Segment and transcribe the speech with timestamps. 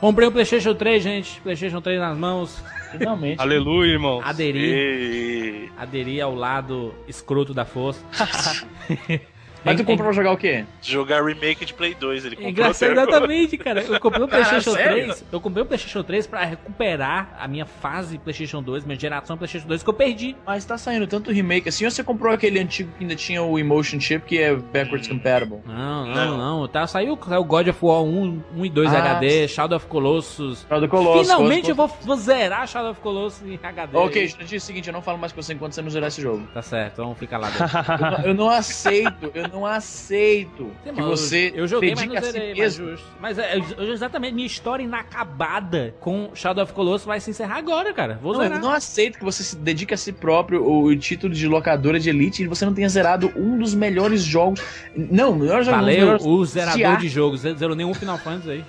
[0.00, 1.40] Comprei o PlayStation 3, gente.
[1.40, 2.62] PlayStation 3 nas mãos.
[2.92, 3.40] Finalmente.
[3.40, 4.20] Aleluia, irmão.
[4.22, 5.70] Aderi.
[5.76, 8.00] Aderi ao lado escroto da força.
[9.66, 10.64] Mas tu comprou pra jogar o quê?
[10.80, 13.82] Jogar remake de Play 2, ele É comprou engraçado, exatamente, cara.
[13.82, 15.04] Eu comprei o PlayStation Ah, sério?
[15.04, 15.24] 3.
[15.32, 19.66] Eu comprei o PlayStation 3 pra recuperar a minha fase PlayStation 2, minha geração PlayStation
[19.68, 20.36] 2 que eu perdi.
[20.46, 23.58] Mas tá saindo tanto remake assim, ou você comprou aquele antigo que ainda tinha o
[23.58, 25.58] Emotion Chip, que é backwards compatible?
[25.66, 26.60] Não, não, Não.
[26.60, 26.68] não.
[26.68, 30.64] Tá, saiu, saiu God of War 1, 1 e 2 Ah, HD, Shadow of Colossus.
[30.64, 31.26] Pra do Colossus.
[31.28, 31.96] Finalmente eu Colossus.
[31.98, 33.96] vou, vou zerar Shadow of Colossus em HD.
[33.96, 36.08] Ok, gente, é o seguinte, eu não falo mais com você enquanto você não zerar
[36.08, 36.46] esse jogo.
[36.52, 37.48] Tá certo, então fica lá.
[37.96, 42.16] Eu não, eu não aceito, eu não aceito Sim, que você eu joguei, mas não
[42.16, 42.90] a si zerei, mas mesmo.
[42.90, 43.06] justo.
[43.20, 47.92] Mas é, eu- exatamente, minha história inacabada com Shadow of Colossus vai se encerrar agora,
[47.94, 48.18] cara.
[48.20, 48.60] Vou Não, eu zerar.
[48.60, 52.10] não aceito que você se dedique a si próprio o, o título de locadora de
[52.10, 54.60] elite e você não tenha zerado um dos melhores jogos.
[54.94, 57.00] Não, o melhor jogo um Valeu, melhores o zerador arte.
[57.02, 57.40] de jogos.
[57.40, 58.64] Ze- Zerou nenhum Final Fantasy aí.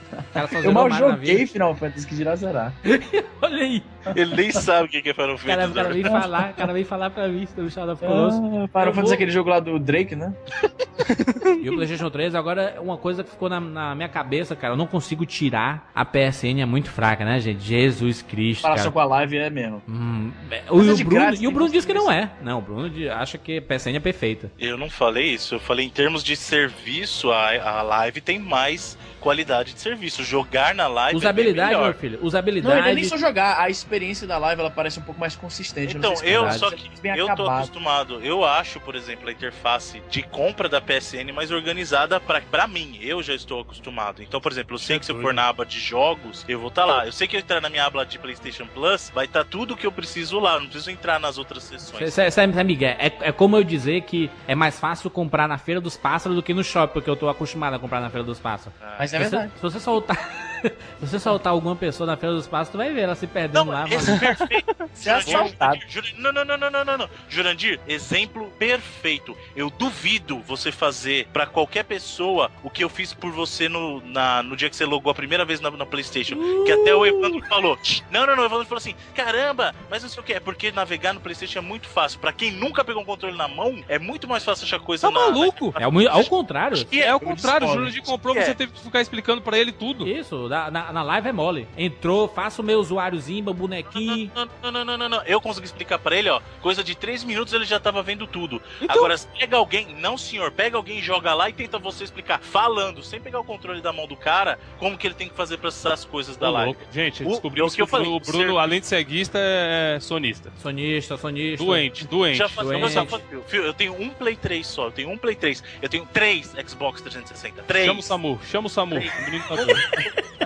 [0.63, 1.47] Eu mal joguei.
[1.47, 2.73] Final Fantasy que dirá zerar.
[3.41, 3.83] Olha aí.
[4.15, 5.93] Ele nem sabe o que é Final O cara, o cara Fantasy.
[6.01, 8.39] veio falar, o cara veio falar pra mim sobre Shadow of Colossus.
[8.39, 10.33] Ah, Final Eu Fantasy vou- é aquele jogo lá do Drake, né?
[11.61, 14.77] E o PlayStation 3, agora, uma coisa que ficou na, na minha cabeça, cara, eu
[14.77, 15.89] não consigo tirar.
[15.93, 17.63] A PSN é muito fraca, né, gente?
[17.63, 18.93] Jesus Cristo, Comparação cara.
[18.93, 19.81] com a live é mesmo.
[19.87, 22.31] Hum, é, o, é e de o Bruno, e o Bruno diz que não é.
[22.41, 24.51] Não, o Bruno acha que a PSN é perfeita.
[24.59, 28.97] Eu não falei isso, eu falei em termos de serviço, a, a live tem mais
[29.19, 30.23] qualidade de serviço.
[30.23, 31.99] Jogar na live Usabilidade, é bem meu melhor.
[31.99, 32.19] filho.
[32.19, 32.87] Não, Usabilidade.
[32.87, 35.97] ele nem só jogar, a experiência da live ela parece um pouco mais consistente.
[35.97, 37.57] Então, não se é eu só é que bem eu tô acabado.
[37.57, 38.19] acostumado.
[38.23, 42.97] Eu acho, por exemplo, a interface de compra da PSN mais organizada pra, pra mim.
[43.01, 44.21] Eu já estou acostumado.
[44.21, 46.69] Então, por exemplo, eu sei que se eu for na aba de jogos, eu vou
[46.69, 47.05] estar lá.
[47.05, 49.85] Eu sei que eu entrar na minha aba de PlayStation Plus, vai estar tudo que
[49.85, 50.59] eu preciso lá.
[50.59, 52.01] Não preciso entrar nas outras sessões.
[52.07, 53.07] Isso é, isso é, é.
[53.07, 56.43] É, é como eu dizer que é mais fácil comprar na Feira dos Pássaros do
[56.43, 58.77] que no shopping, porque eu tô acostumado a comprar na Feira dos Pássaros.
[58.97, 59.51] Mas é Se você- verdade.
[59.55, 60.46] Se você soltar.
[60.99, 63.65] se você soltar alguma pessoa na Feira dos Pássaros, tu vai ver ela se perdendo
[63.65, 63.87] Não, lá.
[63.89, 64.23] esse mano.
[64.23, 64.75] é perfeito.
[64.97, 65.79] Você é Jurandir, assaltado.
[66.17, 67.09] Não, não, não, não, não, não, não.
[67.29, 69.37] Jurandir, exemplo perfeito.
[69.55, 74.41] Eu duvido você fazer pra qualquer pessoa o que eu fiz por você no, na-
[74.41, 76.35] no dia que você logou a primeira vez na, na PlayStation.
[76.65, 77.77] Que até o Evandro falou.
[78.09, 78.43] Não, não, não.
[78.43, 80.33] O Evandro falou assim: caramba, mas não sei o que.
[80.33, 82.19] É porque navegar no PlayStation é muito fácil.
[82.19, 85.13] Pra quem nunca pegou um controle na mão, é muito mais fácil achar coisa Tá
[85.13, 85.19] na.
[85.27, 85.73] maluco?
[85.77, 86.77] É ao, ao contrário.
[86.91, 87.73] É o eu contrário, o.
[87.73, 88.43] Jurandir comprou, É.
[88.45, 90.07] você teve que ficar explicando pra ele tudo.
[90.07, 91.67] Isso, na, na, na live é mole.
[91.77, 94.31] Entrou, faça o meu usuáriozinho, meu bonequinho.
[94.35, 95.21] Não, não, não, não, não, não.
[95.23, 96.39] Eu consegui explicar pra ele, ó.
[96.61, 98.61] Coisa de 3 minutos ele já tava vendo tudo.
[98.81, 103.03] Então- Agora, pega alguém, não senhor, pega alguém, joga lá e tenta você explicar, falando,
[103.03, 105.69] sem pegar o controle da mão do cara, como que ele tem que fazer pra
[105.69, 106.77] acessar as coisas da live.
[106.91, 109.99] Gente, O- descobrimos que que, eu falei, Bruno, o Bruno, ser- além de ceguista, é
[109.99, 110.51] sonista.
[110.57, 111.63] Sonista, sonista.
[111.63, 112.37] Doente, doente.
[112.37, 112.83] Já faz, doente.
[112.83, 115.89] eu, já faz- eu tenho um Play 3 só, eu tenho um Play 3, eu
[115.89, 117.63] tenho três Xbox 360.
[117.63, 117.85] Três.
[117.85, 118.95] Chama o Samu, chama o Samu.
[118.95, 119.13] Três.
[119.13, 119.55] O menino tá.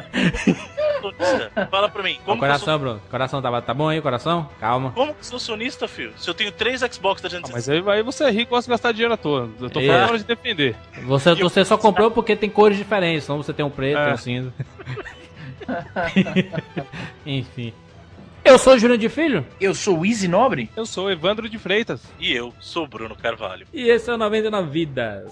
[1.69, 3.01] Fala pra mim, como eu coração, sou, Bruno.
[3.09, 4.49] Coração tá, tá bom aí, coração?
[4.59, 4.91] Calma.
[4.91, 6.13] como que sou sonista, filho?
[6.17, 7.51] Se eu tenho três Xbox Ah, 360.
[7.51, 9.49] mas aí, aí você é rico e gosta de gastar dinheiro à toa.
[9.59, 9.87] Eu tô É.
[9.87, 10.75] falando hora de defender.
[11.03, 14.05] Você, você só comprou porque tem cores diferentes, senão você tem um preto, É.
[14.05, 14.53] tem um cinza.
[17.25, 17.73] Enfim.
[18.43, 20.67] Eu sou o Júnior de Filho Eu sou o Easy Nobre?
[20.75, 22.01] Eu sou o Evandro de Freitas.
[22.19, 23.67] E eu sou Bruno Carvalho.
[23.71, 25.31] e esse é o 99 Vidas.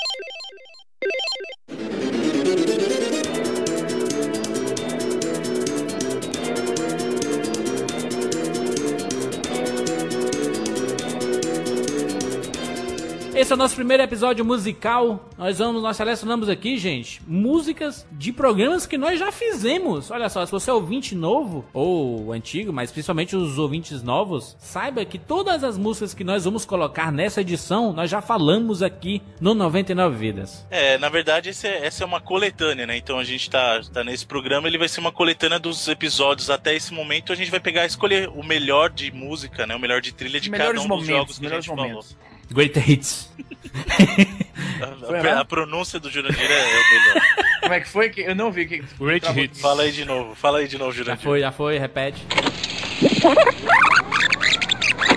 [13.51, 15.29] Esse é o nosso primeiro episódio musical.
[15.37, 20.09] Nós vamos, nós selecionamos aqui, gente, músicas de programas que nós já fizemos.
[20.09, 25.03] Olha só, se você é ouvinte novo ou antigo, mas principalmente os ouvintes novos, saiba
[25.03, 29.53] que todas as músicas que nós vamos colocar nessa edição, nós já falamos aqui no
[29.53, 30.65] 99 Vidas.
[30.71, 32.95] É, na verdade, esse é- essa é uma coletânea, né?
[32.95, 36.73] Então a gente tá, tá nesse programa, ele vai ser uma coletânea dos episódios até
[36.73, 37.33] esse momento.
[37.33, 39.75] A gente vai pegar e escolher o melhor de música, né?
[39.75, 41.75] O melhor de trilha de Melhores cada um dos momentos, jogos que a melhores gente
[41.75, 42.11] momentos.
[42.13, 42.30] Falou.
[45.07, 45.39] Foi A, lá?
[45.41, 47.21] a pronúncia do Jurandir é, é o melhor.
[47.61, 48.09] Como é que foi?
[48.09, 48.65] que Eu não vi.
[48.65, 48.83] Que...
[48.99, 49.43] Great Travou.
[49.43, 49.61] Hits.
[49.61, 51.23] Fala aí de novo, fala aí de novo, Já Jurandir.
[51.23, 52.21] foi, já foi, repete.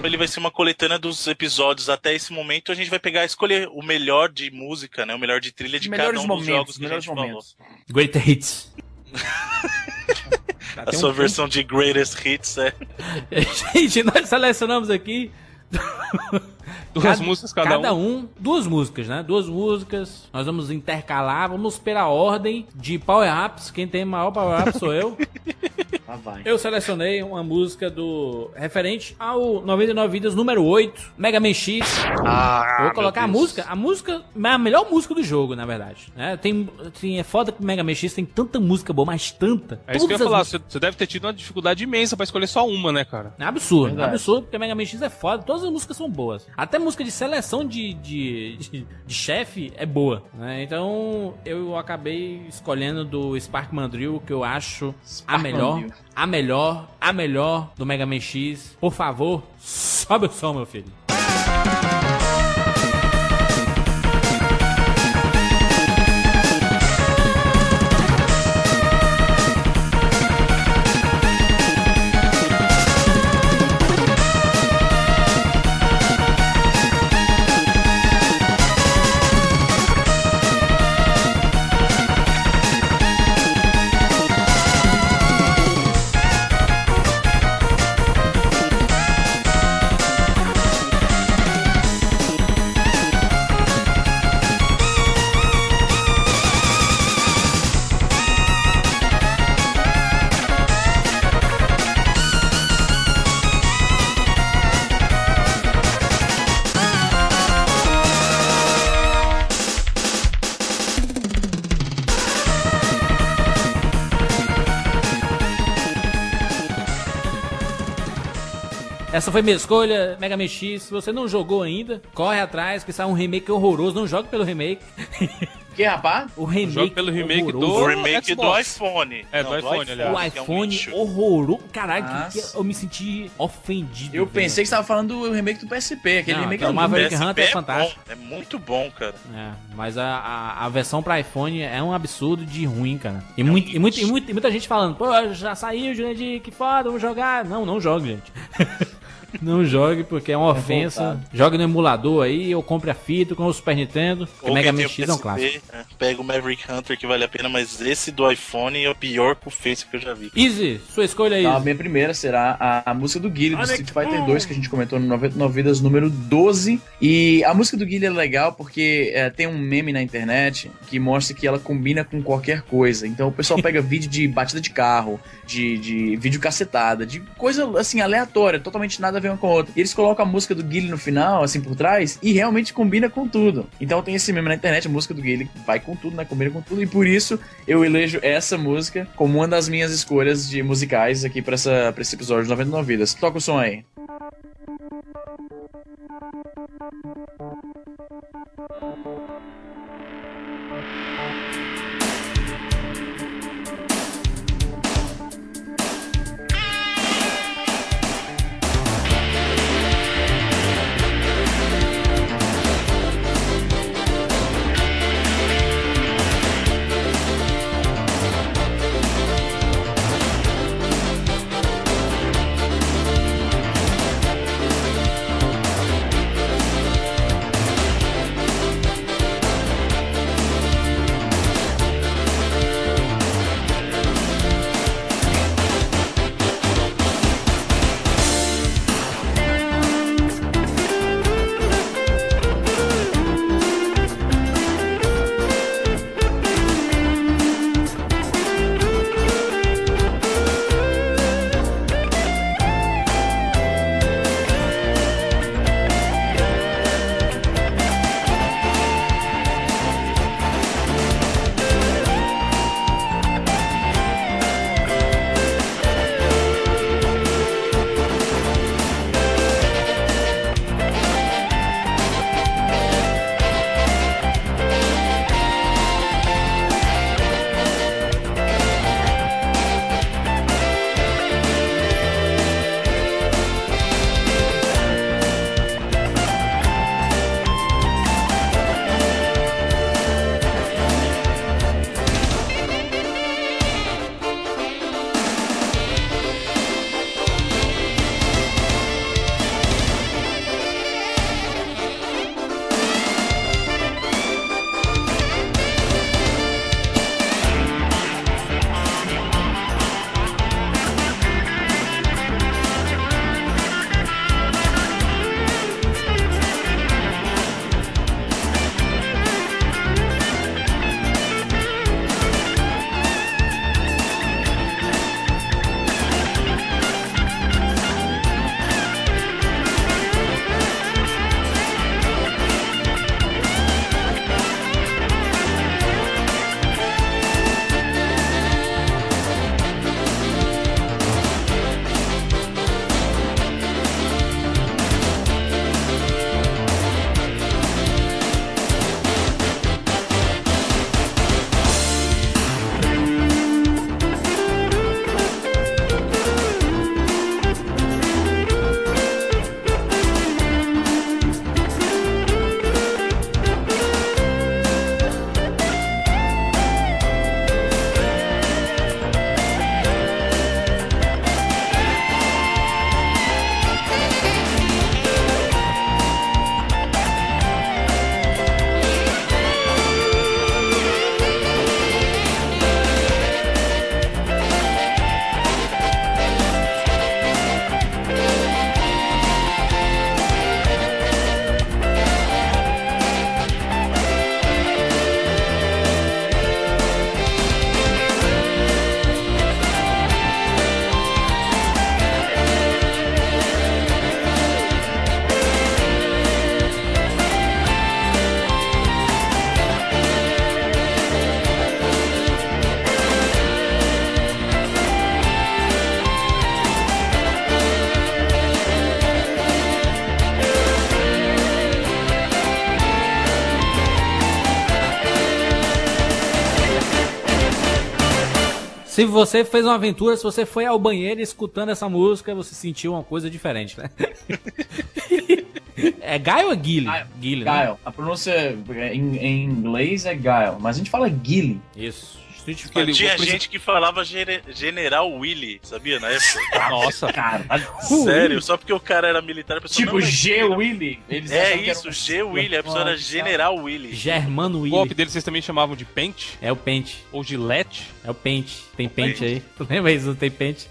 [0.03, 2.71] Ele vai ser uma coletânea dos episódios até esse momento.
[2.71, 5.15] A gente vai pegar, escolher o melhor de música, né?
[5.15, 7.15] O melhor de trilha de cada melhores um dos momentos, jogos que a melhores gente
[7.15, 7.29] falou.
[7.29, 7.57] momentos.
[7.91, 8.73] Great Hits.
[10.77, 12.75] A sua versão de Greatest Hits é.
[13.75, 15.31] Gente, nós selecionamos aqui
[16.95, 18.19] Duas músicas cada, um.
[18.19, 18.29] um.
[18.39, 19.23] Duas músicas, né?
[19.23, 20.29] Duas músicas.
[20.33, 23.71] Nós vamos intercalar, vamos pela ordem de power-ups.
[23.71, 25.17] Quem tem maior power-up sou eu.
[26.07, 26.43] Lá vai.
[26.45, 31.81] Eu selecionei uma música do referente ao 99 Vidas número 8, Mega Man X.
[32.27, 35.65] Ah, Eu vou colocar a música, a música é a melhor música do jogo, na
[35.65, 36.13] verdade.
[36.15, 36.37] Né?
[36.37, 39.81] Tem, assim, é foda que o Mega Man X tem tanta música boa, mas tanta.
[39.87, 40.39] É isso que eu ia falar.
[40.39, 43.35] músicas- Você, deve ter tido uma dificuldade imensa pra escolher só uma, né, cara?
[43.39, 44.11] É absurdo, Verdade.
[44.11, 46.47] absurdo, porque Mega Man X é foda, todas as músicas são boas.
[46.57, 50.63] Até música de seleção de, de, de, de chefe é boa, né?
[50.63, 55.94] Então eu acabei escolhendo do Spark Mandrill, que eu acho a Spark melhor, Mandrill.
[56.15, 58.77] A melhor, a melhor do Mega Man X.
[58.81, 60.93] Por favor, sobe o som, meu filho.
[119.15, 120.83] Essa foi minha escolha, Mega Man X.
[120.83, 123.95] Se você não jogou ainda, corre atrás, que sai um remake horroroso.
[123.95, 124.83] Não jogue pelo remake.
[125.75, 126.31] Que, rapaz?
[126.37, 126.73] O remake.
[126.73, 127.61] Jogue pelo remake do-.
[127.61, 129.27] O remake do iPhone.
[129.33, 130.11] É, do iPhone, aliás.
[130.29, 131.61] O que é um iPhone horroroso.
[131.73, 134.17] Caralho, que- que eu me senti ofendido.
[134.17, 134.35] Eu velho.
[134.45, 136.19] pensei que você tava falando do remake do PSP.
[136.19, 136.67] Aquele Não, remake é.
[136.67, 138.01] American PSP Hunter é é fantástico.
[138.07, 139.15] bom, É muito bom, cara.
[139.35, 143.23] É, mas a, a, a versão pra iPhone é um absurdo de ruim, cara.
[143.37, 146.51] E, muito, e, muito, e, muito- e muita gente falando, pô, já saiu, Jurandir, que
[146.51, 147.45] foda, vamos jogar.
[147.45, 148.33] Não, não jogue, gente.
[149.43, 151.01] não jogue, porque é uma ofensa.
[151.01, 151.31] Revoltado.
[151.33, 154.27] Jogue no emulador aí, ou compre a fita com o Super Nintendo.
[154.27, 155.63] que Ou Mega Man X é um clássico.
[155.73, 158.95] é, Pega o Maverick Hunter que vale a pena, mas esse do iPhone é o
[158.95, 160.31] pior com face que eu já vi.
[160.37, 161.45] Easy, sua escolha aí.
[161.45, 164.53] Tá, a minha primeira será a, a música do Guile, do Street Fighter 2, que
[164.53, 166.81] a gente comentou no 99 Vidas número 12.
[167.01, 170.99] E a música do Guile é legal porque é, tem um meme na internet que
[170.99, 173.07] mostra que ela combina com qualquer coisa.
[173.07, 177.79] Então o pessoal pega vídeo de batida de carro, de, de vídeo cacetada, de coisa
[177.79, 179.73] assim aleatória, totalmente nada a ver uma com a outra.
[179.75, 183.09] E eles colocam a música do Guile no final, assim, por trás, e realmente combina
[183.11, 183.67] com tudo.
[183.81, 186.25] Então tem esse meme na internet, a música do Guile vai com tudo, né?
[186.25, 186.83] Combina com tudo.
[186.83, 191.43] E por isso eu elejo essa música como uma das minhas escolhas de musicais aqui
[191.43, 193.15] pra, essa, pra esse episódio de 99 Vidas.
[193.15, 193.85] Toca o som aí.
[198.81, 199.24] Música
[428.95, 432.93] Se você fez uma aventura, se você foi ao banheiro escutando essa música, você sentiu
[432.93, 433.91] uma coisa diferente, né?
[436.01, 436.89] é Guile ou Guile?
[437.19, 437.77] Guile, né?
[437.85, 438.57] A pronúncia
[438.93, 441.61] em, em, inglês é Guile, mas a gente fala Guile.
[441.77, 442.21] Isso.
[442.45, 442.95] Street Fighter.
[442.95, 445.99] Tinha gente que falava General Willy, sabia?
[445.99, 446.41] Na época.
[446.71, 447.13] Nossa.
[447.13, 447.45] Cara,
[448.05, 449.61] sério, só porque o cara era militar.
[449.61, 450.45] Pessoa, tipo G.
[450.45, 451.01] Willy.
[451.09, 452.23] é isso, G.
[452.23, 452.57] Willy.
[452.57, 453.95] A pessoa era General Willy.
[453.95, 454.75] Germano Willy.
[454.75, 456.39] O golpe dele vocês também chamavam de Pente?
[456.41, 457.05] É o Pente.
[457.11, 457.83] Ou de Let?
[458.05, 458.65] É o Pente.
[458.77, 459.43] Tem Pente aí.
[459.57, 460.07] Tu lembra isso?
[460.07, 460.69] Não tem Pente?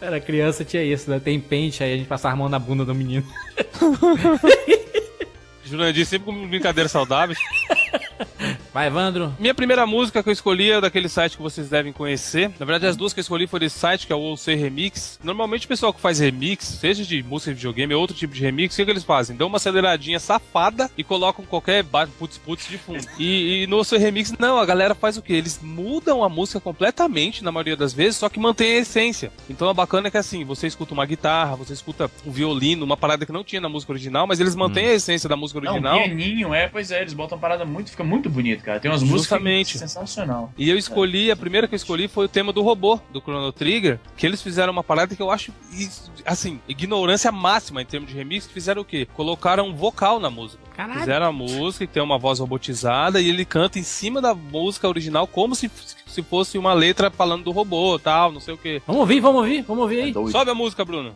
[0.00, 1.18] Era criança, tinha isso, né?
[1.18, 3.26] Tem Pente, aí a gente passava a mão na bunda do menino.
[5.64, 7.38] Jurandir sempre com brincadeiras saudáveis.
[8.74, 9.32] Vai, Evandro.
[9.38, 12.50] Minha primeira música que eu escolhi é daquele site que vocês devem conhecer.
[12.58, 15.20] Na verdade, as duas que eu escolhi foram desse site, que é o OC Remix.
[15.22, 18.40] Normalmente o pessoal que faz remix, seja de música de videogame ou outro tipo de
[18.40, 19.36] remix, o que, que eles fazem?
[19.36, 21.84] Dão uma aceleradinha safada e colocam qualquer
[22.18, 23.06] putz-putz de fundo.
[23.16, 25.34] E, e no OC Remix, não, a galera faz o quê?
[25.34, 29.30] Eles mudam a música completamente, na maioria das vezes, só que mantém a essência.
[29.48, 32.96] Então a bacana é que assim, você escuta uma guitarra, você escuta um violino, uma
[32.96, 34.90] parada que não tinha na música original, mas eles mantêm hum.
[34.90, 35.80] a essência da música original.
[35.80, 38.80] Não, um pianinho, é, pois é, eles botam uma parada muito, fica muito bonito, cara.
[38.80, 39.74] Tem umas Justamente.
[39.74, 40.52] músicas sensacional.
[40.56, 43.52] E eu escolhi, a primeira que eu escolhi foi o tema do robô, do Chrono
[43.52, 45.52] Trigger, que eles fizeram uma parada que eu acho,
[46.24, 49.06] assim, ignorância máxima em termos de remix, que fizeram o quê?
[49.14, 50.62] Colocaram um vocal na música.
[50.76, 51.00] Caralho.
[51.00, 54.88] Fizeram a música e tem uma voz robotizada e ele canta em cima da música
[54.88, 55.70] original como se,
[56.06, 58.82] se fosse uma letra falando do robô, tal, não sei o quê.
[58.86, 60.10] Vamos ouvir, vamos ouvir, vamos ouvir aí.
[60.10, 61.14] É Sobe a música, Bruno.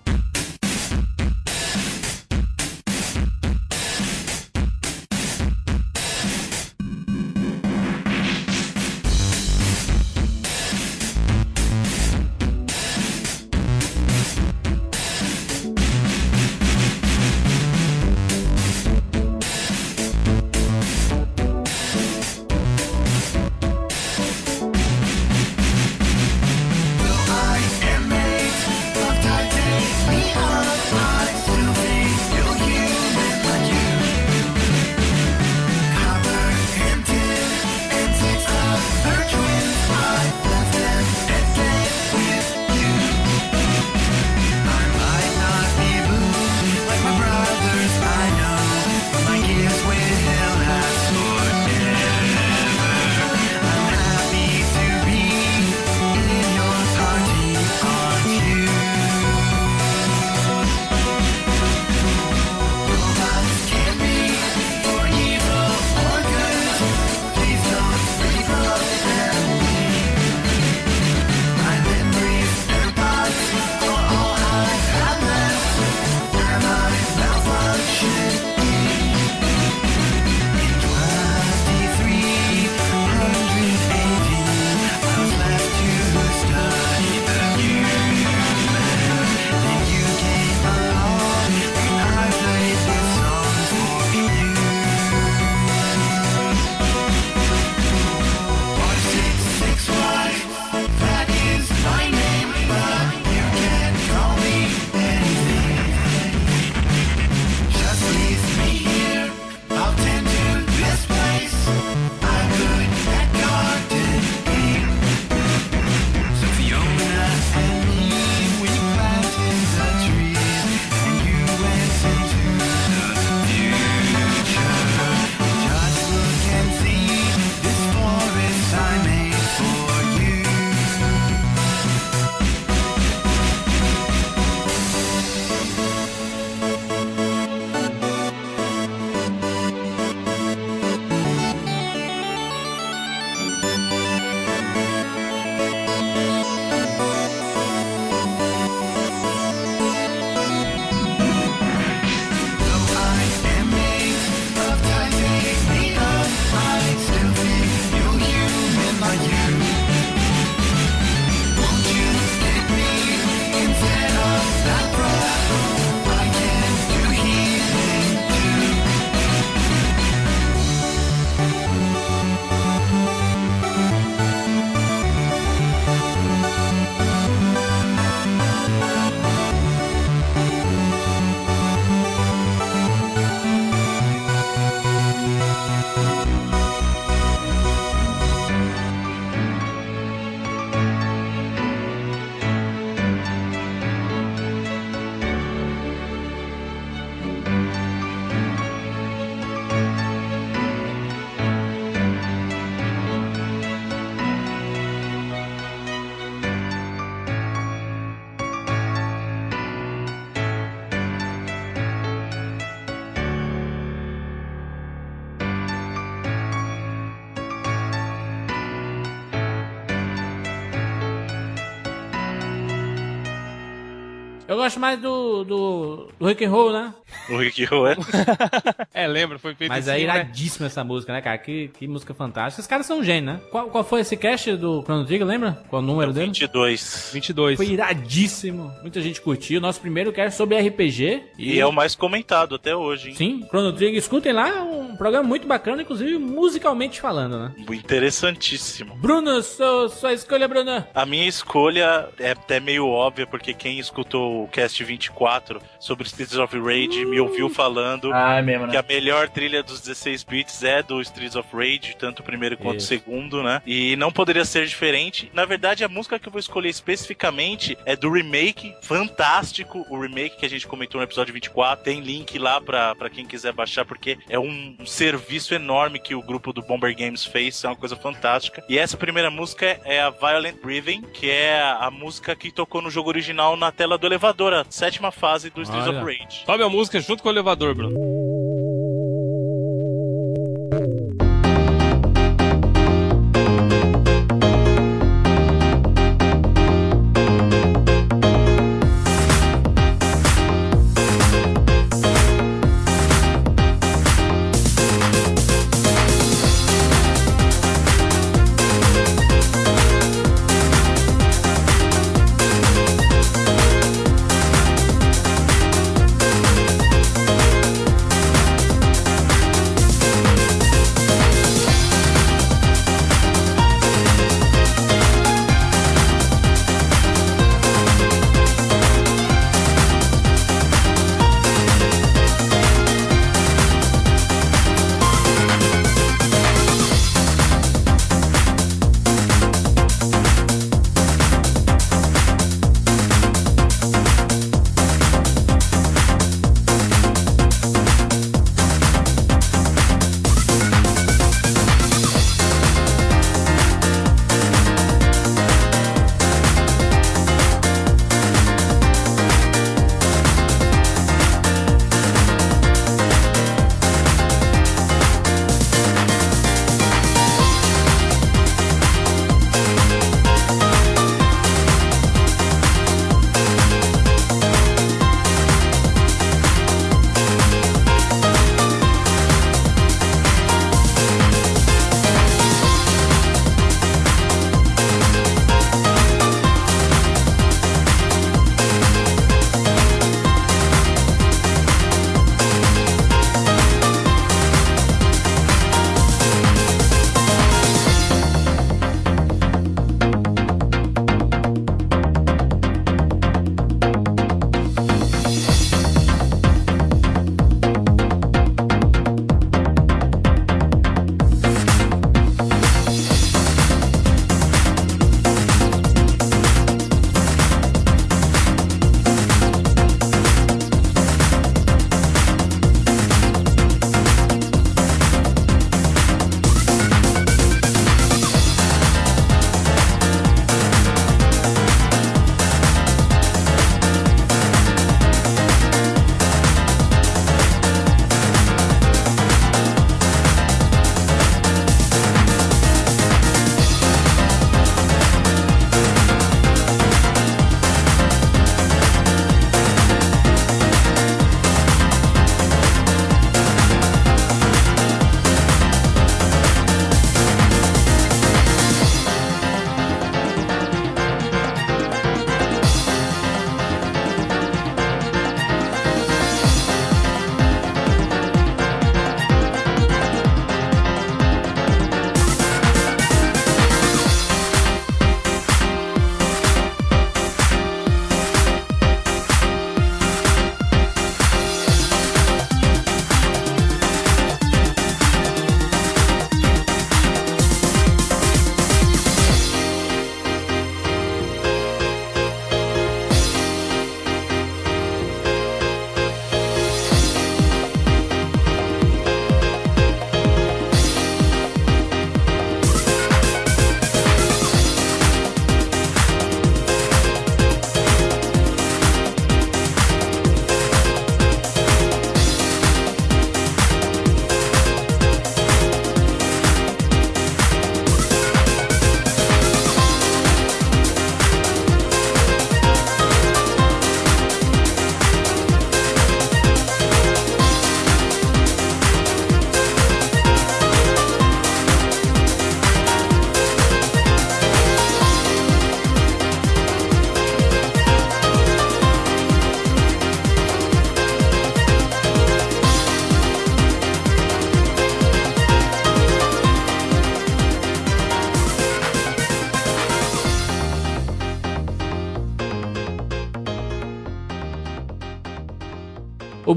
[224.48, 226.94] Eu gosto mais do, do, do rock and roll, né?
[227.28, 227.96] O Rick Roll é.
[228.94, 230.00] É, lembra, foi feito Mas é né?
[230.00, 231.38] iradíssima essa música, né, cara?
[231.38, 232.60] Que, que música fantástica.
[232.60, 233.40] Esses caras são gênios, né?
[233.50, 235.62] Qual, qual foi esse cast do Chrono Trigger, lembra?
[235.68, 236.26] Qual o número dele?
[236.26, 237.10] 22.
[237.12, 237.56] 22.
[237.56, 238.72] Foi iradíssimo.
[238.80, 239.60] Muita gente curtiu.
[239.60, 241.22] Nosso primeiro cast sobre RPG.
[241.38, 243.14] E é o mais comentado até hoje, hein?
[243.14, 243.98] Sim, Chrono Trigger.
[243.98, 247.52] Escutem lá, um programa muito bacana, inclusive musicalmente falando, né?
[247.70, 248.96] Interessantíssimo.
[248.96, 250.84] Bruno, sua, sua escolha, Bruno.
[250.94, 256.36] A minha escolha é até meio óbvia, porque quem escutou o cast 24 sobre Streets
[256.36, 258.78] of Rage me ouviu falando Ah, é mesmo, que né?
[258.78, 262.78] a melhor trilha dos 16 bits é do Streets of Rage, tanto o primeiro quanto
[262.78, 263.60] o segundo, né?
[263.66, 265.30] E não poderia ser diferente.
[265.34, 270.36] Na verdade, a música que eu vou escolher especificamente é do remake, fantástico, o remake
[270.36, 271.84] que a gente comentou no episódio 24.
[271.84, 276.14] Tem link lá pra, pra quem quiser baixar, porque é um, um serviço enorme que
[276.14, 278.62] o grupo do Bomber Games fez, é uma coisa fantástica.
[278.68, 282.90] E essa primeira música é a Violent Breathing, que é a música que tocou no
[282.90, 286.02] jogo original na tela do elevador, a sétima fase do Streets Olha.
[286.02, 286.44] of Rage.
[286.44, 288.37] Sobe a música junto com o elevador, Bruno.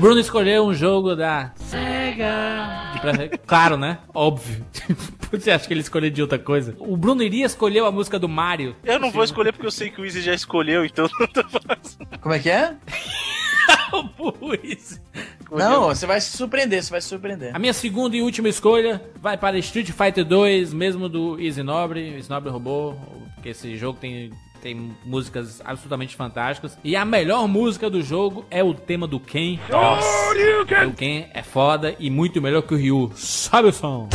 [0.02, 2.92] Bruno escolheu um jogo da Sega.
[3.00, 4.00] Pra- Claro, né?
[4.14, 4.66] Óbvio.
[5.32, 6.76] Você acha que ele escolheu de outra coisa?
[6.80, 8.76] O Bruno iria escolher a música do Mario.
[8.84, 11.44] Eu não vou escolher porque eu sei que o Easy já escolheu, então não tô
[11.44, 12.20] fazendo.
[12.20, 12.76] Como é que é?
[14.64, 15.00] Isso.
[15.52, 17.56] Não, você vai se surpreender, você vai se surpreender.
[17.56, 22.16] A minha segunda e última escolha vai para Street Fighter 2, mesmo do Easy Nobre.
[22.16, 22.96] Easy Nobre roubou,
[23.36, 26.78] porque esse jogo tem, tem músicas absolutamente fantásticas.
[26.84, 29.60] E a melhor música do jogo é o tema do Ken.
[29.70, 30.08] Nossa!
[30.88, 33.12] O Ken é foda e muito melhor que o Ryu.
[33.16, 34.08] Sabe o som?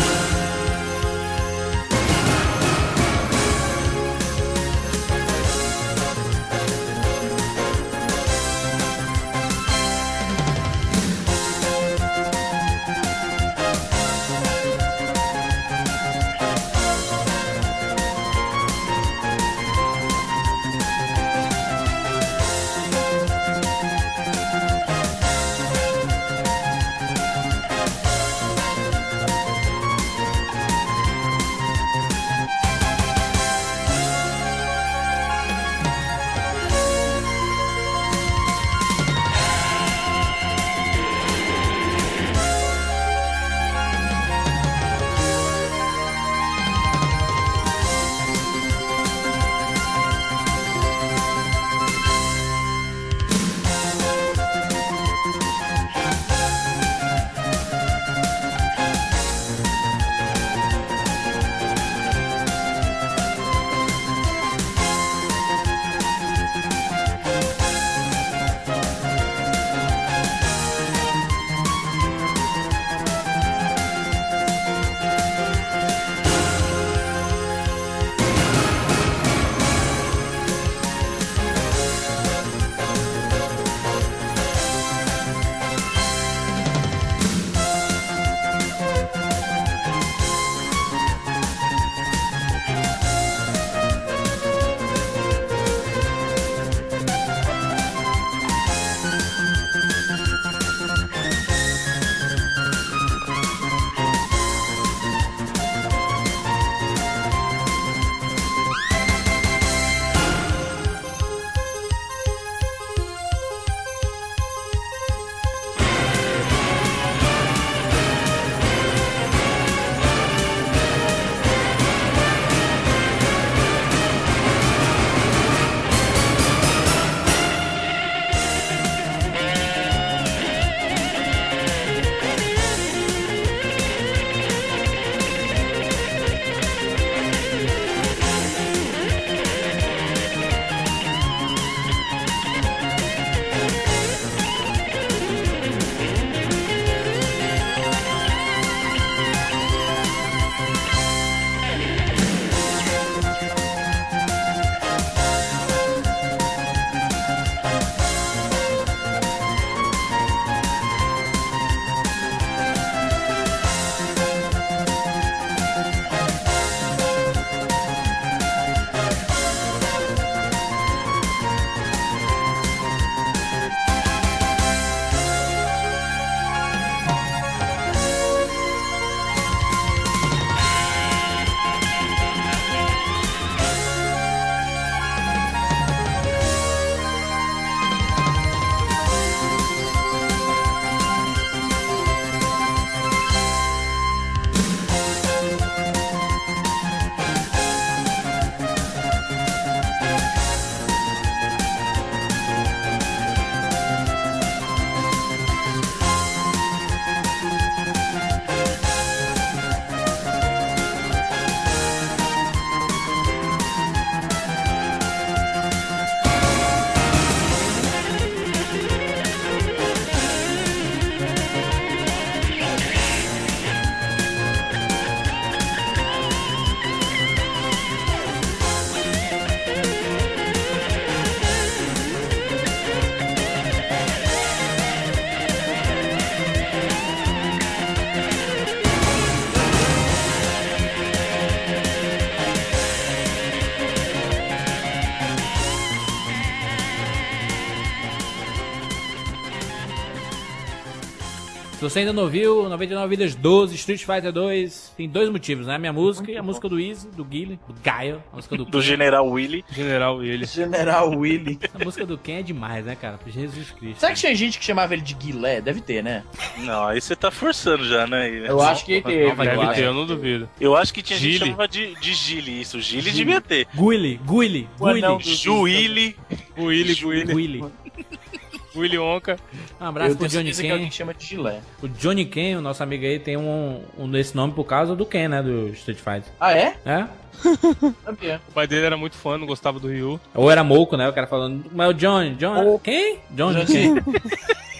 [251.97, 255.77] Você ainda não viu, 99 Vidas 12, Street Fighter 2, tem dois motivos, né?
[255.77, 258.67] A minha música e a música do Easy, do Guile, do Gaio, a música do
[258.67, 259.65] Do General Willy.
[259.73, 260.45] General ele.
[260.45, 261.59] General Willy.
[261.75, 263.19] A música do Ken é demais, né, cara?
[263.27, 264.01] Jesus Cristo.
[264.01, 265.63] Será que tinha gente que chamava ele de Guilé?
[265.63, 266.23] Deve ter, né?
[266.59, 268.29] Não, aí você tá forçando já, né?
[268.47, 269.35] Eu acho que teve.
[269.35, 269.75] Deve Guile.
[269.75, 270.49] ter, eu não duvido.
[270.61, 272.79] Eu acho que tinha gente que chamava de, de Gile, isso.
[272.79, 273.67] Gile devia ter.
[273.75, 276.17] Guile, Guile, Guile.
[276.59, 277.65] Willy, Willy, Guile.
[278.77, 279.37] Willy Onca.
[279.81, 280.93] Um abraço Eu pro Johnny certeza que alguém Ken.
[280.93, 281.61] chama de Gilé.
[281.83, 285.05] O Johnny Ken, o nosso amigo aí, tem um, um desse nome por causa do
[285.07, 285.43] Ken, né?
[285.43, 286.33] Do Street Fighter.
[286.41, 286.77] Ah, é?
[286.85, 287.07] É?
[288.49, 290.19] O pai dele era muito fã, não gostava do Ryu.
[290.35, 291.07] Ou era Moco, né?
[291.09, 292.65] O cara falando, mas o Johnny, John.
[292.65, 293.19] Ou- Quem?
[293.31, 293.95] Johnny Ken.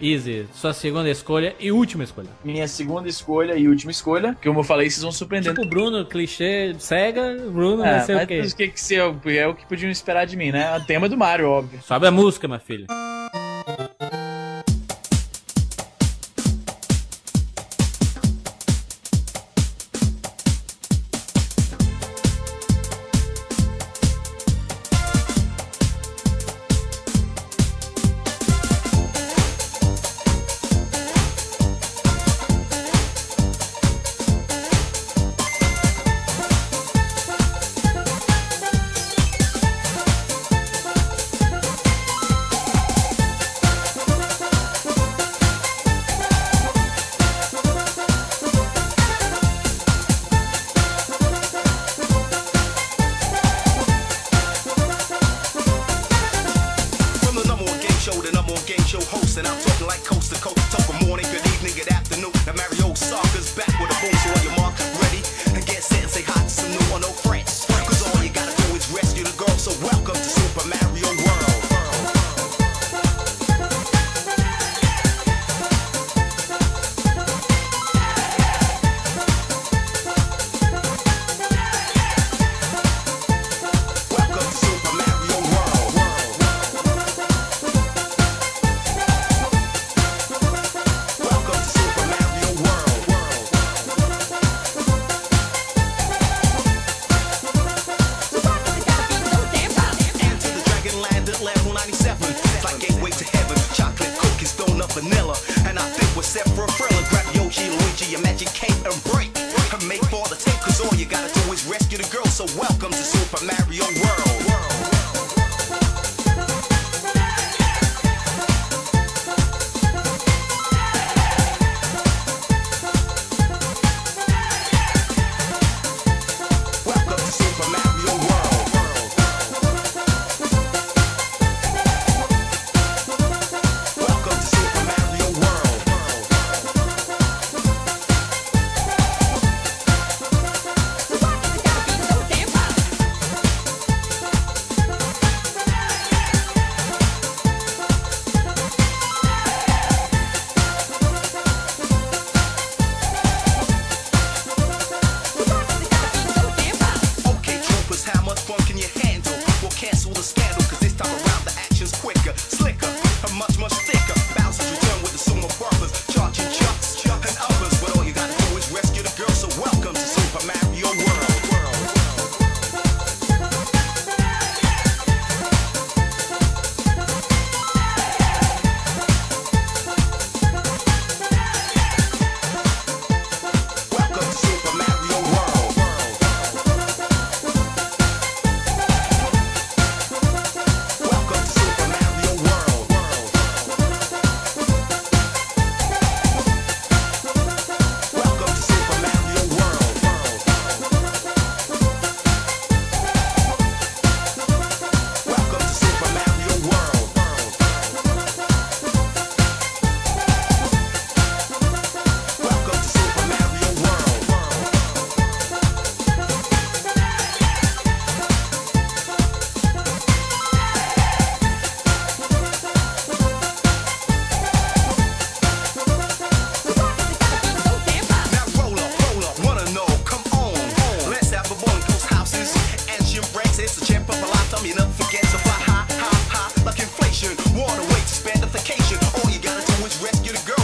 [0.00, 2.28] Easy, sua segunda escolha e última escolha.
[2.44, 5.52] Minha segunda escolha e última escolha, que como eu falei, vocês vão surpreender.
[5.52, 8.40] Tipo o Bruno, clichê, cega, Bruno É, vai ser o mas quê?
[8.40, 10.76] o que, que é o que podiam esperar de mim, né?
[10.76, 11.80] O tema do Mario, óbvio.
[11.82, 12.86] Sobe a música, meu filho.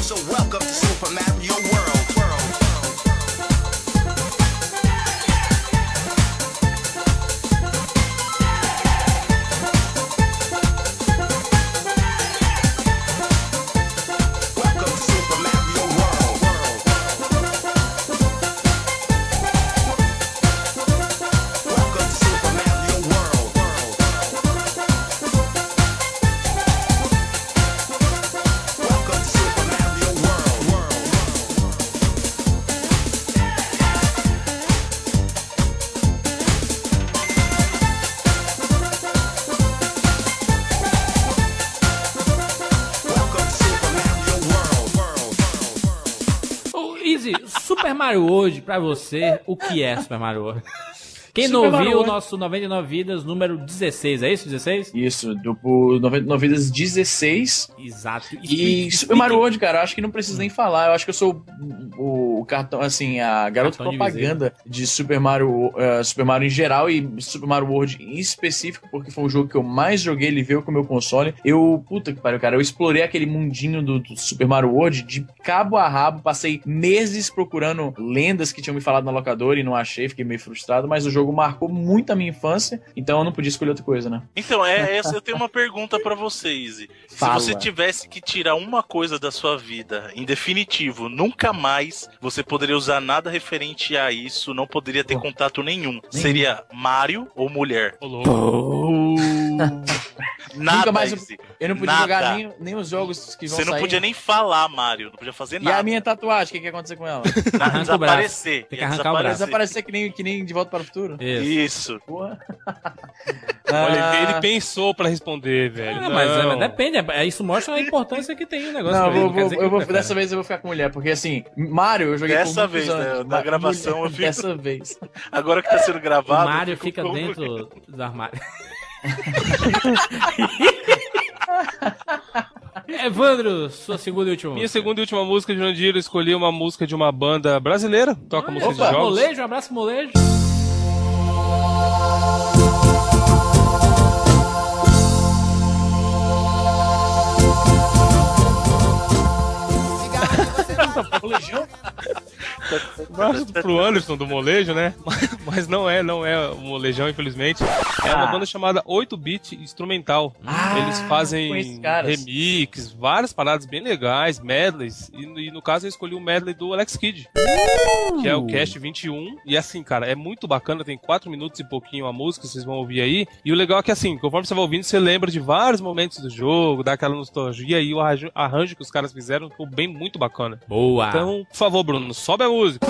[0.07, 0.46] so well.
[48.07, 50.63] Mario World, pra você, o que é Super Mario World?
[51.35, 54.45] Quem Super não ouviu o nosso 99 Vidas número 16, é isso?
[54.49, 54.93] 16?
[54.95, 57.69] Isso, do por 99 Vidas 16.
[57.79, 58.27] Exato.
[58.37, 58.37] E
[58.87, 60.87] Explique- Super Mario World, cara, eu acho que não preciso nem falar.
[60.87, 61.45] Eu acho que eu sou
[61.97, 66.47] o, o cartão, assim, a garota Cartão de propaganda de, Super Mario, eh, Super Mario
[66.47, 70.01] em geral e Super Mario World em específico, porque foi um jogo que eu mais
[70.01, 71.35] joguei, ele veio com o meu console.
[71.45, 75.27] Eu, puta que pariu, cara, eu explorei aquele mundinho do, do Super Mario World de
[75.43, 79.75] cabo a rabo, passei meses procurando lendas que tinham me falado na locadora e não
[79.75, 83.33] achei, fiquei meio frustrado, mas o jogo marcou muito a minha infância, então eu não
[83.33, 84.23] podia escolher outra coisa, né?
[84.35, 86.89] Então, é, essa eu tenho uma pergunta pra você, Izzy.
[87.09, 87.35] Se Fala.
[87.35, 91.86] você tivesse que tirar uma coisa da sua vida, em definitivo, nunca mais
[92.21, 96.01] você poderia usar nada referente a isso, não poderia ter contato nenhum.
[96.11, 97.97] Seria Mario ou mulher?
[100.55, 102.01] Nada, Nunca mais eu- não podia Nada.
[102.03, 103.81] jogar nem, nem os jogos que vão Você não sair.
[103.81, 105.07] podia nem falar, Mario.
[105.11, 105.79] Não podia fazer E nada.
[105.79, 107.23] a minha tatuagem, o que, que ia acontecer com ela?
[107.59, 108.67] Na- Arranca o desaparecer.
[108.67, 109.39] Tem que arrancar o braço.
[109.39, 111.17] Desaparecer que nem, que nem de volta para o futuro?
[111.21, 111.43] Isso.
[111.97, 112.01] Isso.
[112.07, 112.39] Porra.
[113.69, 115.99] Olha, Ah, ele pensou pra responder, velho.
[116.05, 116.49] É, mas, é, Não.
[116.51, 118.97] mas depende, é- isso mostra a importância que tem o negócio.
[119.01, 122.09] Não, vou, vou, eu vou, dessa vez eu vou ficar com mulher, porque assim, Mario
[122.09, 123.25] eu joguei Dessa vez, né?
[123.27, 124.99] Na gravação mulher- eu fico- Dessa vez.
[125.33, 126.49] Agora que tá sendo O gravado.
[126.49, 128.39] Mario eu fico fica dentro do armário.
[133.05, 134.79] Evandro, sua segunda e última Minha música.
[134.79, 138.51] segunda e última música de Jandir, eu escolhi uma música de uma banda brasileira, toca
[138.51, 139.09] música opa, de jogos.
[139.11, 140.13] Molejo, um abraço, molejo.
[153.11, 154.95] Abraço pro Anderson do Molejo, né?
[155.45, 157.63] Mas não é, não é o Molejão, infelizmente.
[158.05, 158.33] É uma Ah.
[158.33, 160.35] banda chamada 8-Bit Instrumental.
[160.45, 165.11] Ah, Eles fazem remix, várias paradas bem legais, medleys.
[165.15, 167.29] E, e no caso eu escolhi o medley do Alex Kidd,
[168.23, 169.37] que é o Cast 21.
[169.47, 172.77] E assim, cara, é muito bacana, tem 4 minutos e pouquinho a música, vocês vão
[172.77, 173.27] ouvir aí.
[173.45, 176.19] E o legal é que assim, conforme você vai ouvindo, você lembra de vários momentos
[176.19, 179.87] do jogo, dá aquela nostalgia e o arranjo, arranjo que os caras fizeram ficou bem
[179.89, 180.59] muito bacana.
[180.67, 180.86] Boa.
[181.09, 182.87] Então, por favor, Bruno, sobe a música.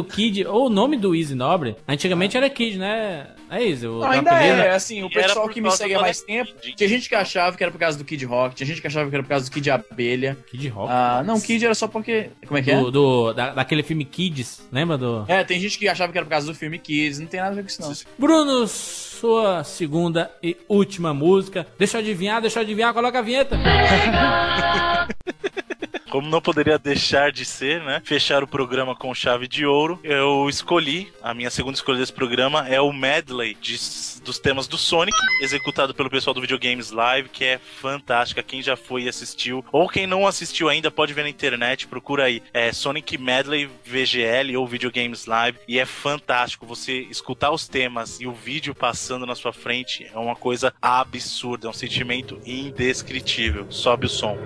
[0.00, 3.26] O Kid, ou o nome do Easy Nobre, antigamente era Kid, né?
[3.48, 3.88] É isso.
[3.88, 7.08] O Não, ainda é, assim, o pessoal que me segue há mais tempo, tinha gente
[7.08, 9.22] que achava que era por causa do Kid Rock, tinha gente que achava que era
[9.22, 10.36] por causa do Kid Abelha.
[10.50, 10.88] Kid Rock.
[10.92, 12.30] Ah, não, Kid era só porque.
[12.46, 12.76] Como é que é?
[12.80, 15.24] do, do- da- daquele filme Kids, lembra do...
[15.28, 17.52] É, tem gente que achava que era por causa do filme Kids, não tem nada
[17.52, 17.92] a ver com isso, não.
[18.18, 21.66] Bruno, sua segunda e última música.
[21.78, 23.56] Deixa eu adivinhar, deixa eu adivinhar, coloca a vinheta.
[26.16, 28.00] Como não poderia deixar de ser, né?
[28.02, 30.00] Fechar o programa com chave de ouro.
[30.02, 33.76] Eu escolhi, a minha segunda escolha desse programa é o medley de-
[34.24, 38.42] dos temas do Sonic, executado pelo pessoal do Videogames Live, que é fantástica.
[38.42, 42.24] Quem já foi e assistiu, ou quem não assistiu ainda, pode ver na internet, procura
[42.24, 42.42] aí.
[42.54, 46.64] É Sonic Medley VGL ou Videogames Live, e é fantástico.
[46.64, 51.66] Você escutar os temas e o vídeo passando na sua frente é uma coisa absurda,
[51.66, 53.66] é um sentimento indescritível.
[53.68, 54.38] Sobe o som.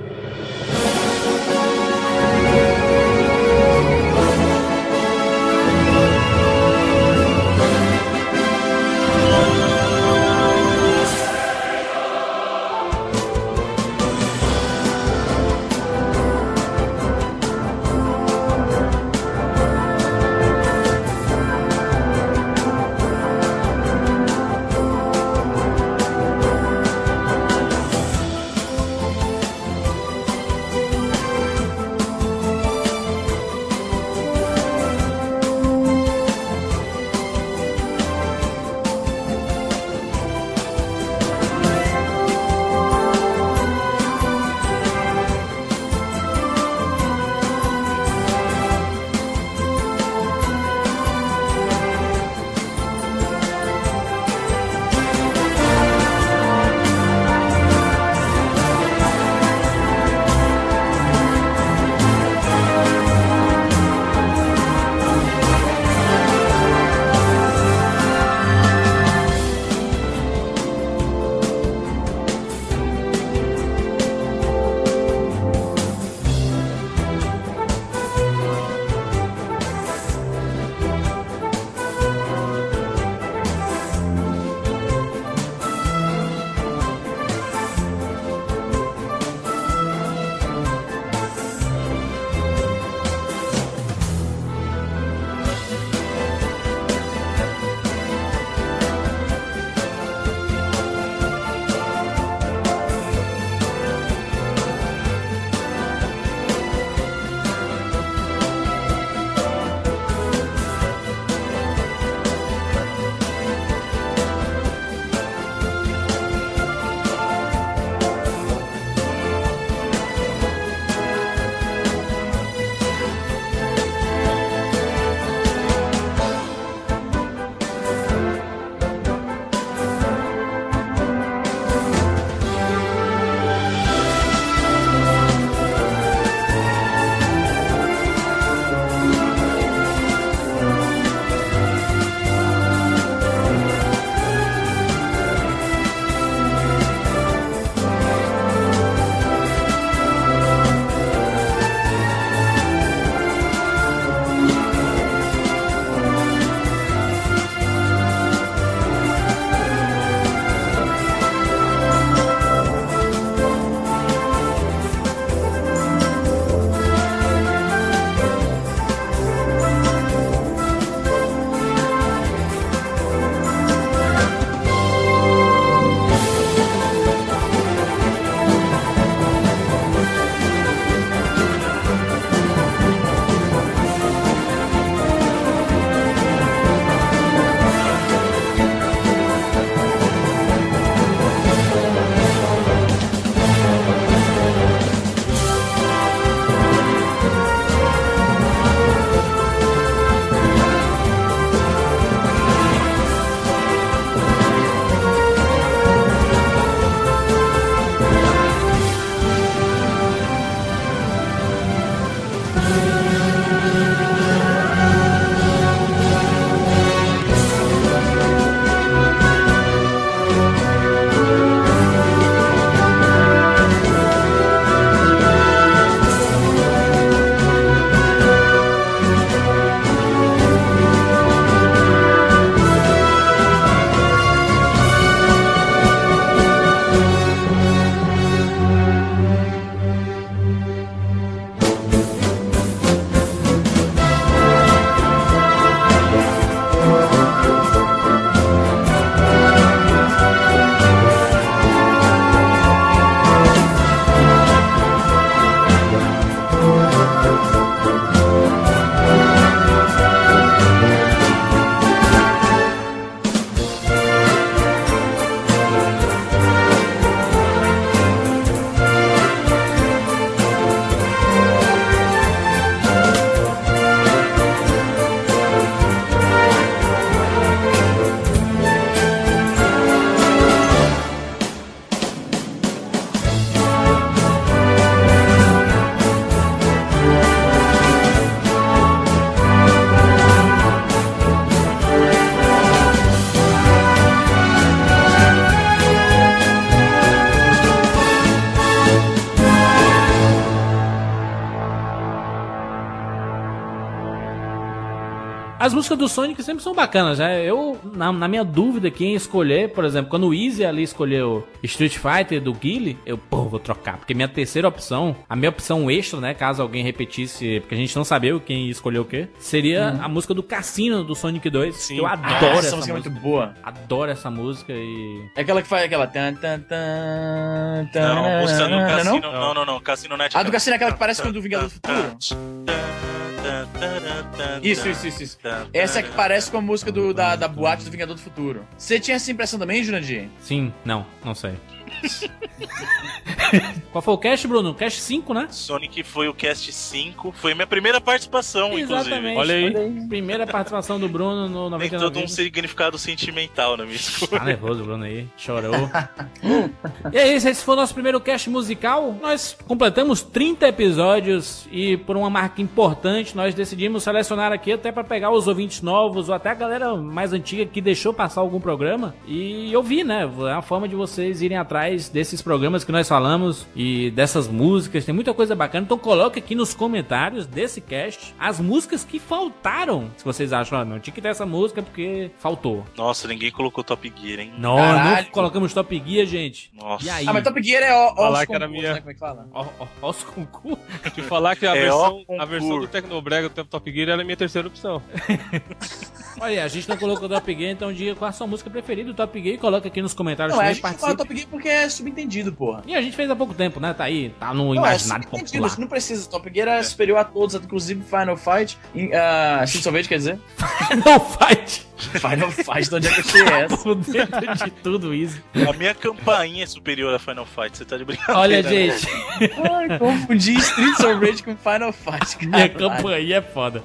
[305.60, 307.44] As músicas do Sonic sempre são bacanas, né?
[307.44, 311.98] Eu, na, na minha dúvida, quem escolher, por exemplo, quando o Easy ali escolheu Street
[311.98, 313.98] Fighter do Guile, eu, pô, vou trocar.
[313.98, 316.32] Porque minha terceira opção, a minha opção extra, né?
[316.32, 320.32] Caso alguém repetisse, porque a gente não sabia quem escolheu o quê, seria a música
[320.32, 321.76] do Cassino do Sonic 2.
[321.76, 321.98] Sim.
[321.98, 323.54] Eu Ah, adoro essa essa, música é muito boa.
[323.62, 325.28] Adoro essa música e.
[325.36, 326.06] É aquela que faz aquela.
[326.06, 329.20] Tan, tan, tan, tan, Não, música do não, Cassino.
[329.20, 329.32] não?
[329.32, 329.80] Não, não, não.
[329.80, 330.34] Cassino Net.
[330.34, 333.09] A do Cassino é aquela que parece com a do Vingador do Futuro.
[334.62, 335.38] Isso, isso, isso, isso.
[335.72, 338.66] Essa é que parece com a música do, da, da boate do Vingador do Futuro.
[338.76, 340.28] Você tinha essa impressão também, Jurandir?
[340.40, 341.54] Sim, não, não sei.
[343.92, 344.74] Qual foi o cast, Bruno?
[344.74, 345.48] Cast 5, né?
[345.50, 347.32] Sonic foi o cast 5.
[347.32, 349.32] Foi a minha primeira participação, Exatamente.
[349.32, 349.36] inclusive.
[349.36, 350.08] Olha aí.
[350.08, 354.38] Primeira participação do Bruno no Tem 99 todo um significado sentimental na minha escolha.
[354.38, 355.26] Tá nervoso, Bruno aí.
[355.36, 355.74] Chorou.
[357.12, 359.16] e é isso, esse foi o nosso primeiro cast musical.
[359.20, 365.02] Nós completamos 30 episódios e por uma marca importante, nós decidimos selecionar aqui até pra
[365.02, 369.14] pegar os ouvintes novos ou até a galera mais antiga que deixou passar algum programa
[369.26, 370.22] e ouvir, né?
[370.22, 375.04] É uma forma de vocês irem atrás desses programas que nós falamos e dessas músicas.
[375.04, 375.84] Tem muita coisa bacana.
[375.84, 380.10] Então coloque aqui nos comentários desse cast as músicas que faltaram.
[380.16, 382.84] Se vocês acham, ah, não tinha que ter essa música porque faltou.
[382.96, 384.52] Nossa, ninguém colocou Top Gear, hein?
[384.58, 385.24] Não, Caralho.
[385.26, 386.70] não colocamos Top Gear, gente.
[386.74, 387.04] Nossa.
[387.06, 387.26] E aí?
[387.28, 389.00] Ah, mas Top Gear é ó, Falar os que era concursos, minha- né?
[389.00, 389.48] Como é que fala?
[389.52, 390.78] Ó, ó, ó os concursos.
[391.14, 394.22] Te falar que a, É, versão, ó, a versão do Tecnobrega do Top Gear era
[394.22, 395.02] a minha terceira opção.
[396.40, 399.14] Olha, a gente não colocou Top Gear, então diga qual a sua música preferida do
[399.16, 401.16] Top Gear e coloca aqui nos comentários Não, é, a também, gente fala.
[401.16, 402.82] Top Gear porque é subentendido, porra.
[402.86, 403.92] E a gente fez há pouco tempo, né?
[403.94, 405.68] Tá aí, tá no Não, é imaginário subentendido, popular.
[405.70, 406.28] você não precisa.
[406.28, 408.78] Top Gear é superior a todos, inclusive Final Fight.
[408.94, 410.38] Em, uh, Street Sorvete, quer dizer?
[411.04, 413.76] não fight Final Fight, de onde é que eu tirei essa?
[413.76, 415.40] por dentro de tudo isso.
[415.68, 418.38] A minha campainha é superior a Final Fight, você tá de brincadeira.
[418.40, 419.06] Olha, gente,
[419.70, 422.96] Ai, confundi Street Sorvete com Final Fight, minha caralho.
[422.96, 423.84] campanha é foda.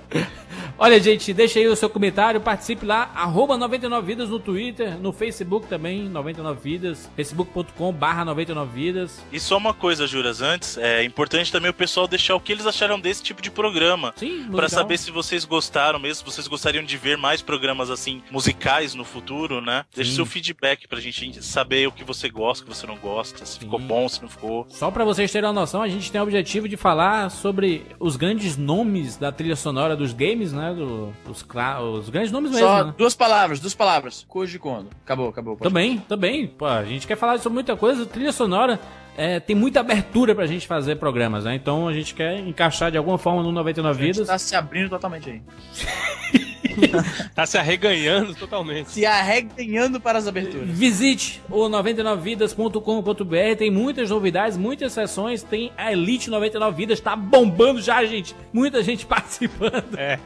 [0.77, 5.67] Olha, gente, deixa aí o seu comentário, participe lá, arroba 99vidas no Twitter, no Facebook
[5.67, 9.19] também, 99vidas, facebook.com barra 99vidas.
[9.31, 12.67] E só uma coisa, Juras, antes, é importante também o pessoal deixar o que eles
[12.67, 14.13] acharam desse tipo de programa.
[14.17, 14.69] Sim, Pra musical.
[14.69, 19.05] saber se vocês gostaram mesmo, se vocês gostariam de ver mais programas assim, musicais no
[19.05, 19.85] futuro, né?
[19.95, 20.15] Deixe Sim.
[20.17, 23.59] seu feedback pra gente saber o que você gosta, o que você não gosta, se
[23.59, 23.87] ficou Sim.
[23.87, 24.67] bom, se não ficou.
[24.69, 28.17] Só pra vocês terem uma noção, a gente tem o objetivo de falar sobre os
[28.17, 30.64] grandes nomes da trilha sonora dos games, né?
[30.73, 32.93] Do- os, cla- os grandes nomes mesmo, Só né?
[32.97, 34.25] duas palavras, duas palavras.
[34.27, 34.89] Koji Kondo.
[35.03, 35.55] Acabou, acabou.
[35.57, 36.47] Também, também.
[36.47, 38.05] Pô, a gente quer falar sobre muita coisa.
[38.05, 38.79] Trilha sonora
[39.17, 41.55] é, tem muita abertura pra gente fazer programas, né?
[41.55, 44.27] Então a gente quer encaixar de alguma forma no 99 A gente Vidas.
[44.27, 45.41] tá se abrindo totalmente aí.
[47.33, 48.91] Tá se arreganhando totalmente.
[48.91, 50.69] Se arreganhando para as aberturas.
[50.69, 57.81] Visite o 99vidas.com.br, tem muitas novidades, muitas sessões, tem a Elite 99 Vidas, tá bombando
[57.81, 58.35] já, gente.
[58.53, 59.97] Muita gente participando.
[59.97, 60.19] É.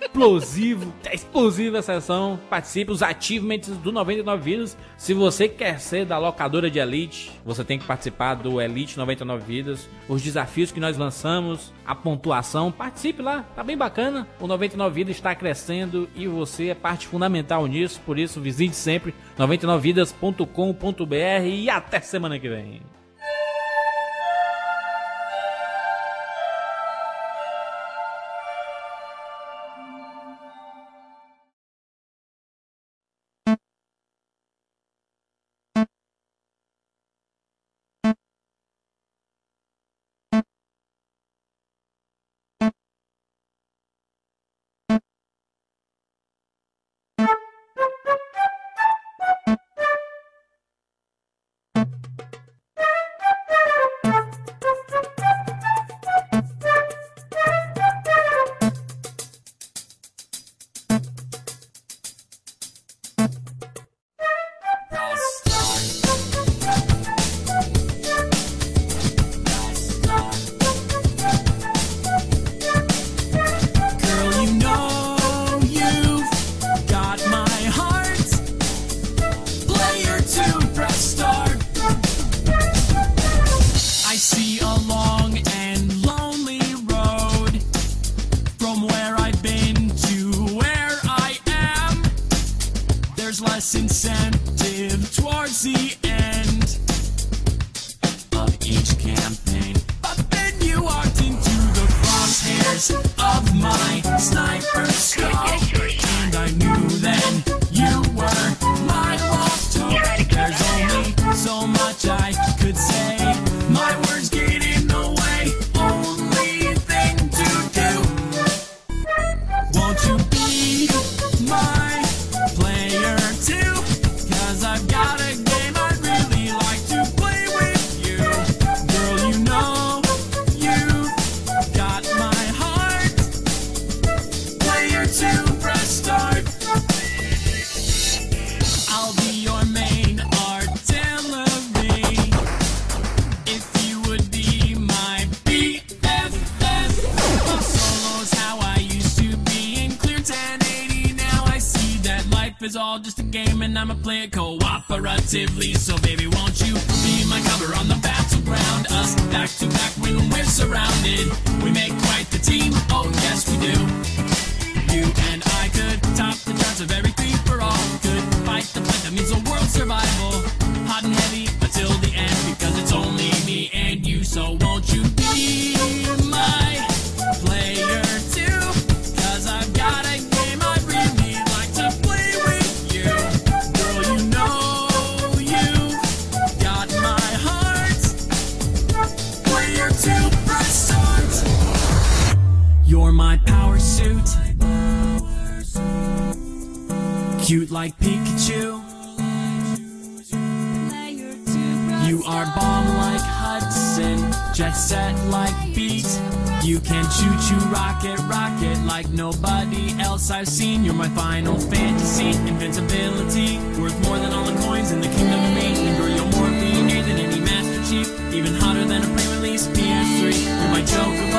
[0.00, 2.38] Explosivo, é explosiva a sessão.
[2.48, 4.76] Participe, os achievements do 99 Vidas.
[4.96, 9.44] Se você quer ser da locadora de Elite, você tem que participar do Elite 99
[9.44, 9.88] Vidas.
[10.08, 14.26] Os desafios que nós lançamos, a pontuação, participe lá, tá bem bacana.
[14.40, 19.14] O 99 Vidas está crescendo e você é parte fundamental nisso, por isso visite sempre
[19.38, 22.80] 99vidas.com.br e até semana que vem.
[210.32, 210.82] I've seen.
[210.82, 212.30] You're my final fantasy.
[212.48, 215.88] Invincibility, worth more than all the coins in the kingdom of me.
[215.90, 220.46] Imperial more than any Master Chief, even hotter than a pre-release PS3.
[220.46, 221.31] You're my Joker.